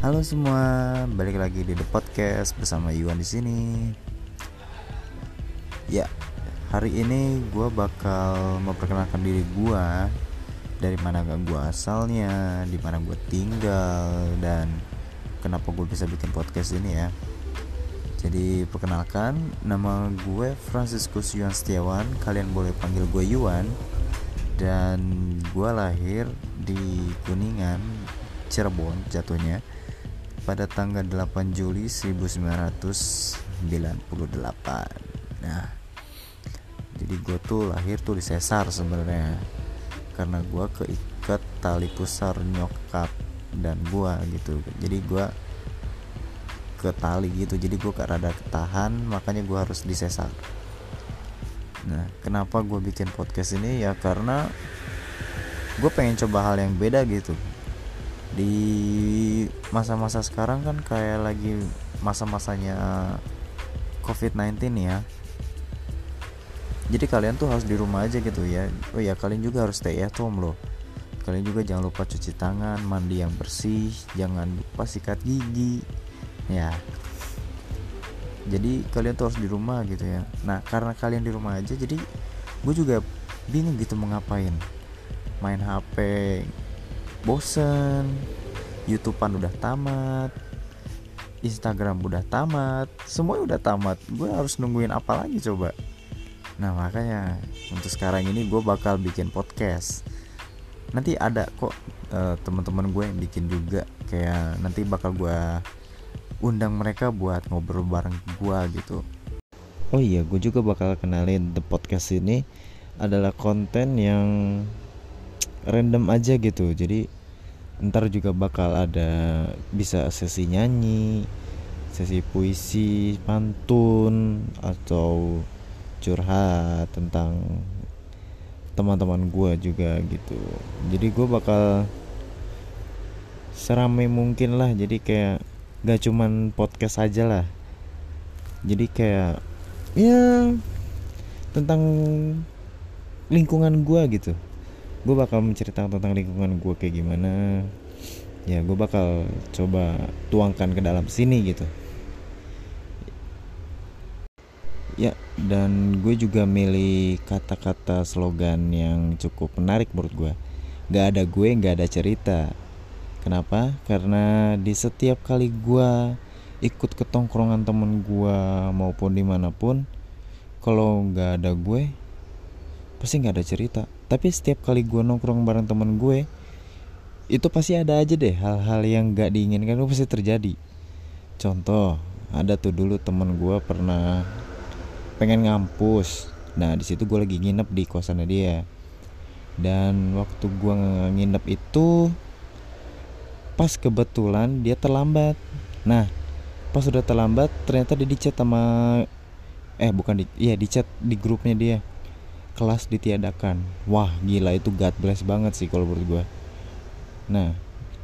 Halo 0.00 0.24
semua, 0.24 1.04
balik 1.12 1.36
lagi 1.36 1.60
di 1.60 1.76
The 1.76 1.84
Podcast 1.92 2.56
bersama 2.56 2.88
Iwan 2.88 3.20
di 3.20 3.26
sini. 3.28 3.60
Ya, 5.92 6.08
hari 6.72 7.04
ini 7.04 7.44
gue 7.52 7.68
bakal 7.68 8.64
memperkenalkan 8.64 9.20
diri 9.20 9.44
gue 9.52 9.84
dari 10.80 10.96
mana 11.04 11.20
gue 11.20 11.60
asalnya, 11.68 12.64
di 12.64 12.80
mana 12.80 12.96
gue 12.96 13.12
tinggal 13.28 14.24
dan 14.40 14.72
kenapa 15.44 15.68
gue 15.68 15.84
bisa 15.84 16.08
bikin 16.08 16.32
podcast 16.32 16.72
ini 16.80 16.96
ya. 16.96 17.12
Jadi 18.24 18.64
perkenalkan, 18.72 19.36
nama 19.60 20.08
gue 20.24 20.56
Franciscus 20.72 21.36
Yuan 21.36 21.52
Setiawan. 21.52 22.08
Kalian 22.24 22.48
boleh 22.56 22.72
panggil 22.80 23.04
gue 23.04 23.36
Yuan. 23.36 23.68
Dan 24.56 25.36
gue 25.52 25.68
lahir 25.68 26.24
di 26.56 27.04
Kuningan, 27.28 27.84
Cirebon 28.48 28.96
jatuhnya 29.12 29.60
pada 30.50 30.66
tanggal 30.66 31.06
8 31.06 31.54
Juli 31.54 31.86
1998. 31.86 33.70
Nah, 35.46 35.62
jadi 36.98 37.14
gue 37.22 37.38
tuh 37.38 37.70
lahir 37.70 38.02
tuh 38.02 38.18
di 38.18 38.24
sesar 38.26 38.66
sebenarnya. 38.66 39.38
Karena 40.18 40.42
gue 40.42 40.66
keikat 40.74 41.38
tali 41.62 41.86
pusar 41.94 42.42
nyokap 42.42 43.06
dan 43.62 43.78
gue 43.94 44.10
gitu. 44.34 44.58
Jadi 44.82 44.98
gue 45.06 45.22
ke 46.82 46.90
tali 46.98 47.30
gitu. 47.30 47.54
Jadi 47.54 47.78
gue 47.78 47.94
rada 47.94 48.34
ketahan 48.34 48.90
makanya 49.06 49.46
gue 49.46 49.54
harus 49.54 49.86
disesar 49.86 50.34
nah 51.80 52.04
kenapa 52.20 52.60
gue 52.60 52.76
bikin 52.92 53.08
podcast 53.16 53.56
ini? 53.56 53.80
Ya 53.80 53.96
karena 53.96 54.44
gue 55.80 55.88
pengen 55.88 56.12
coba 56.20 56.52
hal 56.52 56.60
yang 56.60 56.76
beda 56.76 57.08
gitu 57.08 57.32
di 58.34 58.54
masa-masa 59.74 60.22
sekarang 60.22 60.62
kan 60.62 60.78
kayak 60.82 61.18
lagi 61.26 61.58
masa-masanya 62.02 62.76
covid-19 64.06 64.58
ya. 64.78 65.02
Jadi 66.90 67.06
kalian 67.06 67.38
tuh 67.38 67.46
harus 67.46 67.62
di 67.62 67.78
rumah 67.78 68.02
aja 68.02 68.18
gitu 68.18 68.42
ya. 68.42 68.66
Oh 68.94 69.02
ya 69.02 69.14
kalian 69.14 69.46
juga 69.46 69.62
harus 69.62 69.78
stay 69.78 70.02
at 70.02 70.14
home 70.18 70.42
loh. 70.42 70.58
Kalian 71.22 71.46
juga 71.46 71.62
jangan 71.62 71.86
lupa 71.86 72.02
cuci 72.02 72.34
tangan 72.34 72.82
mandi 72.82 73.22
yang 73.22 73.30
bersih 73.38 73.94
jangan 74.18 74.50
lupa 74.50 74.82
sikat 74.90 75.22
gigi 75.22 75.86
ya. 76.50 76.74
Jadi 78.50 78.82
kalian 78.90 79.14
tuh 79.14 79.30
harus 79.30 79.38
di 79.38 79.46
rumah 79.46 79.86
gitu 79.86 80.02
ya. 80.02 80.26
Nah 80.42 80.58
karena 80.66 80.90
kalian 80.98 81.22
di 81.22 81.30
rumah 81.30 81.62
aja 81.62 81.78
jadi 81.78 81.94
gue 82.60 82.74
juga 82.74 82.98
bingung 83.46 83.78
gitu 83.78 83.94
mau 83.94 84.10
ngapain. 84.10 84.54
Main 85.38 85.62
HP 85.62 85.96
bosen 87.22 88.08
YouTubean 88.88 89.36
udah 89.36 89.52
tamat 89.60 90.32
Instagram 91.40 92.04
udah 92.04 92.20
tamat 92.28 92.88
semuanya 93.08 93.56
udah 93.56 93.60
tamat. 93.60 93.98
Gue 94.12 94.28
harus 94.28 94.60
nungguin 94.60 94.92
apa 94.92 95.24
lagi 95.24 95.40
coba? 95.40 95.72
Nah 96.60 96.76
makanya 96.76 97.40
untuk 97.72 97.88
sekarang 97.88 98.28
ini 98.28 98.44
gue 98.44 98.60
bakal 98.60 99.00
bikin 99.00 99.32
podcast. 99.32 100.04
Nanti 100.92 101.16
ada 101.16 101.48
kok 101.56 101.72
uh, 102.12 102.36
teman-teman 102.44 102.92
gue 102.92 103.04
yang 103.08 103.16
bikin 103.16 103.48
juga. 103.48 103.88
Kayak 104.12 104.60
nanti 104.60 104.84
bakal 104.84 105.16
gue 105.16 105.38
undang 106.44 106.76
mereka 106.76 107.08
buat 107.08 107.44
ngobrol 107.48 107.84
bareng 107.84 108.16
gua 108.40 108.64
gitu. 108.72 109.04
Oh 109.92 110.00
iya 110.00 110.20
gue 110.20 110.38
juga 110.40 110.60
bakal 110.60 110.96
kenalin. 111.00 111.56
The 111.56 111.64
podcast 111.64 112.12
ini 112.12 112.44
adalah 113.00 113.32
konten 113.32 113.96
yang 113.96 114.28
random 115.66 116.08
aja 116.08 116.36
gitu. 116.36 116.72
Jadi 116.72 117.10
ntar 117.80 118.12
juga 118.12 118.36
bakal 118.36 118.76
ada 118.76 119.10
bisa 119.72 120.12
sesi 120.12 120.44
nyanyi 120.44 121.24
sesi 121.90 122.22
puisi 122.22 123.18
pantun 123.26 124.46
atau 124.62 125.42
curhat 126.00 126.88
tentang 126.94 127.60
teman-teman 128.78 129.28
gue 129.28 129.70
juga 129.70 130.00
gitu. 130.00 130.38
Jadi 130.88 131.06
gue 131.12 131.26
bakal 131.26 131.84
seramai 133.52 134.08
mungkin 134.08 134.56
lah. 134.56 134.72
Jadi 134.72 134.96
kayak 135.02 135.44
gak 135.84 136.00
cuman 136.06 136.54
podcast 136.54 137.02
aja 137.02 137.26
lah. 137.26 137.44
Jadi 138.64 138.86
kayak 138.88 139.42
ya 139.98 140.54
tentang 141.50 141.82
lingkungan 143.28 143.82
gue 143.82 144.02
gitu 144.14 144.32
gue 145.00 145.14
bakal 145.16 145.40
menceritakan 145.40 145.96
tentang 145.96 146.12
lingkungan 146.12 146.60
gue 146.60 146.74
kayak 146.76 146.94
gimana. 147.00 147.64
Ya 148.48 148.64
gue 148.64 148.76
bakal 148.76 149.28
coba 149.52 149.96
tuangkan 150.32 150.72
ke 150.72 150.80
dalam 150.80 151.08
sini 151.08 151.52
gitu. 151.52 151.64
Ya 155.00 155.16
dan 155.40 156.02
gue 156.04 156.12
juga 156.16 156.44
milih 156.44 157.20
kata-kata 157.24 158.04
slogan 158.04 158.68
yang 158.74 159.16
cukup 159.16 159.56
menarik 159.56 159.88
menurut 159.96 160.12
gue 160.12 160.32
gak 160.90 161.16
ada 161.16 161.22
gue 161.24 161.48
gak 161.56 161.74
ada 161.80 161.86
cerita. 161.88 162.40
Kenapa? 163.20 163.76
Karena 163.84 164.56
di 164.56 164.72
setiap 164.72 165.20
kali 165.20 165.52
gue 165.52 166.16
ikut 166.60 166.92
ke 166.92 167.04
tongkrongan 167.08 167.64
temen 167.64 168.04
gue 168.04 168.38
maupun 168.72 169.16
di 169.16 169.24
mana 169.24 169.48
pun, 169.48 169.84
kalau 170.60 171.04
nggak 171.08 171.40
ada 171.40 171.52
gue, 171.56 171.88
pasti 173.00 173.18
nggak 173.18 173.34
ada 173.34 173.44
cerita. 173.44 173.82
Tapi 174.06 174.28
setiap 174.28 174.60
kali 174.60 174.84
gue 174.84 175.00
nongkrong 175.00 175.42
bareng 175.42 175.64
temen 175.64 175.96
gue, 175.96 176.28
itu 177.32 177.46
pasti 177.48 177.74
ada 177.80 177.96
aja 177.96 178.14
deh 178.14 178.36
hal-hal 178.36 178.80
yang 178.84 179.16
nggak 179.16 179.32
diinginkan 179.32 179.80
itu 179.80 179.88
pasti 179.88 180.06
terjadi. 180.06 180.52
Contoh, 181.40 181.96
ada 182.30 182.60
tuh 182.60 182.76
dulu 182.76 183.00
temen 183.00 183.40
gue 183.40 183.56
pernah 183.64 184.28
pengen 185.16 185.48
ngampus. 185.48 186.28
Nah 186.60 186.76
di 186.76 186.84
situ 186.84 187.08
gue 187.08 187.24
lagi 187.24 187.40
nginep 187.40 187.68
di 187.72 187.82
kosannya 187.88 188.26
dia. 188.28 188.62
Dan 189.56 190.14
waktu 190.20 190.46
gue 190.46 190.74
nginep 191.16 191.44
itu 191.48 192.12
pas 193.60 193.76
kebetulan 193.76 194.64
dia 194.64 194.72
terlambat 194.72 195.36
nah 195.84 196.08
pas 196.72 196.80
sudah 196.80 197.04
terlambat 197.04 197.52
ternyata 197.68 197.92
dia 197.92 198.08
dicat 198.08 198.32
sama 198.32 199.04
eh 199.76 199.92
bukan 199.92 200.24
di 200.24 200.24
iya 200.40 200.56
dicat 200.56 200.88
di 200.96 201.12
grupnya 201.12 201.52
dia 201.52 201.76
kelas 202.60 202.92
ditiadakan. 202.92 203.64
Wah 203.88 204.12
gila 204.20 204.52
itu 204.52 204.68
God 204.68 204.92
bless 205.00 205.24
banget 205.24 205.56
sih 205.56 205.72
kalau 205.72 205.88
menurut 205.88 206.04
gue 206.04 206.24
nah 207.30 207.54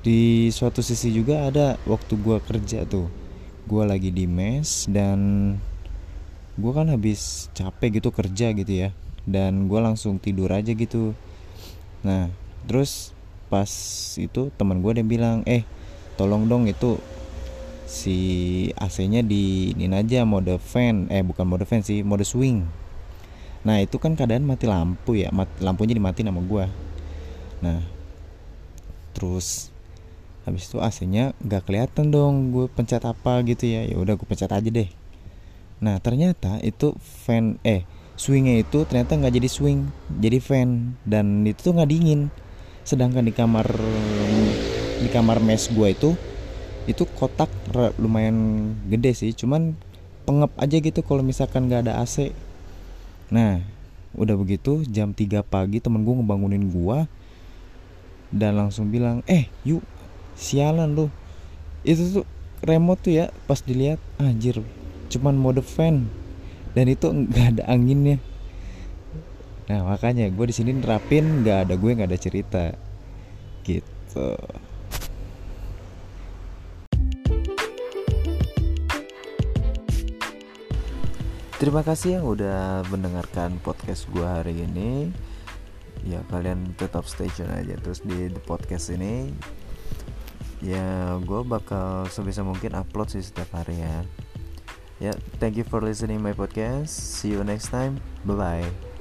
di 0.06 0.55
suatu 0.55 0.87
sisi 0.87 1.11
juga 1.11 1.50
ada 1.50 1.77
waktu 1.84 2.15
gue 2.17 2.39
kerja 2.41 2.89
tuh. 2.89 3.11
Gue 3.67 3.83
lagi 3.83 4.15
di 4.15 4.25
mes 4.25 4.87
dan 4.87 5.19
gue 6.55 6.72
kan 6.72 6.87
habis 6.89 7.50
capek 7.53 8.00
gitu 8.00 8.15
kerja 8.15 8.55
gitu 8.55 8.72
ya. 8.72 8.94
Dan 9.27 9.67
gue 9.67 9.83
langsung 9.83 10.22
tidur 10.22 10.55
aja 10.55 10.71
gitu. 10.71 11.11
Nah 12.06 12.31
terus 12.71 13.11
pas 13.50 13.69
itu 14.15 14.55
teman 14.55 14.78
gue 14.78 15.03
dia 15.03 15.06
bilang 15.06 15.43
eh 15.43 15.67
tolong 16.15 16.47
dong 16.47 16.71
itu 16.71 17.03
si 17.91 18.17
AC-nya 18.78 19.27
di 19.27 19.75
ini 19.75 19.91
aja 19.91 20.23
mode 20.23 20.55
fan. 20.62 21.11
Eh 21.11 21.27
bukan 21.27 21.50
mode 21.50 21.67
fan 21.67 21.83
sih 21.83 22.06
mode 22.06 22.23
swing 22.23 22.85
nah 23.66 23.82
itu 23.82 23.99
kan 23.99 24.15
keadaan 24.15 24.47
mati 24.47 24.71
lampu 24.71 25.19
ya. 25.19 25.34
Mati, 25.34 25.59
lampunya 25.59 25.99
dimati 25.99 26.22
sama 26.22 26.38
gue 26.38 26.65
nah 27.59 27.82
terus 29.16 29.75
habis 30.47 30.71
itu 30.71 30.78
AC-nya 30.78 31.34
nggak 31.43 31.66
kelihatan 31.66 32.15
dong 32.15 32.55
gue 32.55 32.71
pencet 32.71 33.03
apa 33.03 33.43
gitu 33.43 33.66
ya. 33.66 33.82
Ya 33.82 33.99
udah 33.99 34.15
gue 34.15 34.22
pencet 34.22 34.47
aja 34.47 34.71
deh. 34.71 34.87
Nah 35.82 35.99
ternyata 35.99 36.62
itu 36.62 36.94
fan 37.03 37.59
eh 37.66 37.82
swingnya 38.15 38.62
itu 38.62 38.87
ternyata 38.87 39.19
nggak 39.19 39.34
jadi 39.43 39.49
swing 39.50 39.91
jadi 40.22 40.38
fan. 40.38 40.94
Dan 41.03 41.43
itu 41.43 41.59
tuh 41.66 41.75
nggak 41.75 41.91
dingin. 41.91 42.31
Sedangkan 42.87 43.26
di 43.26 43.34
kamar 43.34 43.66
di 45.02 45.08
kamar 45.11 45.43
mes 45.43 45.67
gue 45.67 45.88
itu 45.90 46.14
itu 46.87 47.02
kotak 47.19 47.50
lumayan 47.99 48.70
gede 48.87 49.19
sih. 49.19 49.35
Cuman 49.35 49.75
pengep 50.23 50.55
aja 50.62 50.76
gitu 50.79 51.02
kalau 51.02 51.26
misalkan 51.26 51.67
gak 51.67 51.90
ada 51.90 51.99
AC 52.02 52.31
nah 53.26 53.58
udah 54.17 54.38
begitu 54.38 54.87
jam 54.88 55.12
3 55.12 55.44
pagi 55.44 55.82
temen 55.82 56.00
gue 56.06 56.14
ngebangunin 56.17 56.73
gue 56.73 56.99
dan 58.32 58.58
langsung 58.58 58.90
bilang 58.90 59.23
eh 59.28 59.46
yuk 59.62 59.84
sialan 60.37 60.93
lu. 60.93 61.06
Itu 61.87 62.23
tuh 62.23 62.26
remote 62.64 63.06
tuh 63.06 63.12
ya 63.14 63.26
pas 63.46 63.61
dilihat 63.61 64.00
anjir 64.19 64.61
cuman 65.06 65.38
mode 65.38 65.62
fan 65.62 66.11
dan 66.75 66.90
itu 66.90 67.06
nggak 67.08 67.46
ada 67.56 67.62
anginnya. 67.70 68.19
Nah 69.67 69.87
makanya 69.87 70.28
gue 70.31 70.46
di 70.50 70.55
sini 70.55 70.75
nerapin 70.75 71.44
nggak 71.44 71.69
ada 71.69 71.75
gue 71.78 71.90
nggak 71.90 72.11
ada 72.11 72.19
cerita. 72.20 72.64
Gitu. 73.62 74.28
Terima 81.66 81.82
kasih 81.82 82.22
yang 82.22 82.30
udah 82.30 82.86
mendengarkan 82.94 83.58
podcast 83.58 84.06
gue 84.14 84.22
hari 84.22 84.54
ini. 84.54 85.10
Ya 86.06 86.22
kalian 86.30 86.78
tetap 86.78 87.10
stay 87.10 87.26
tune 87.34 87.50
aja 87.50 87.74
terus 87.82 88.06
di 88.06 88.30
the 88.30 88.38
podcast 88.38 88.94
ini. 88.94 89.34
ya 90.62 91.18
gue 91.18 91.42
bakal 91.42 92.06
sebisa 92.06 92.46
mungkin 92.46 92.70
upload 92.78 93.10
sih 93.10 93.20
setiap 93.20 93.50
hari 93.50 93.82
ya 93.82 94.06
ya 95.02 95.12
thank 95.36 95.58
you 95.58 95.66
for 95.66 95.84
listening 95.84 96.16
my 96.16 96.32
podcast 96.32 96.88
see 96.88 97.36
you 97.36 97.44
next 97.44 97.68
time 97.68 98.00
bye 98.24 98.32
bye 98.32 98.95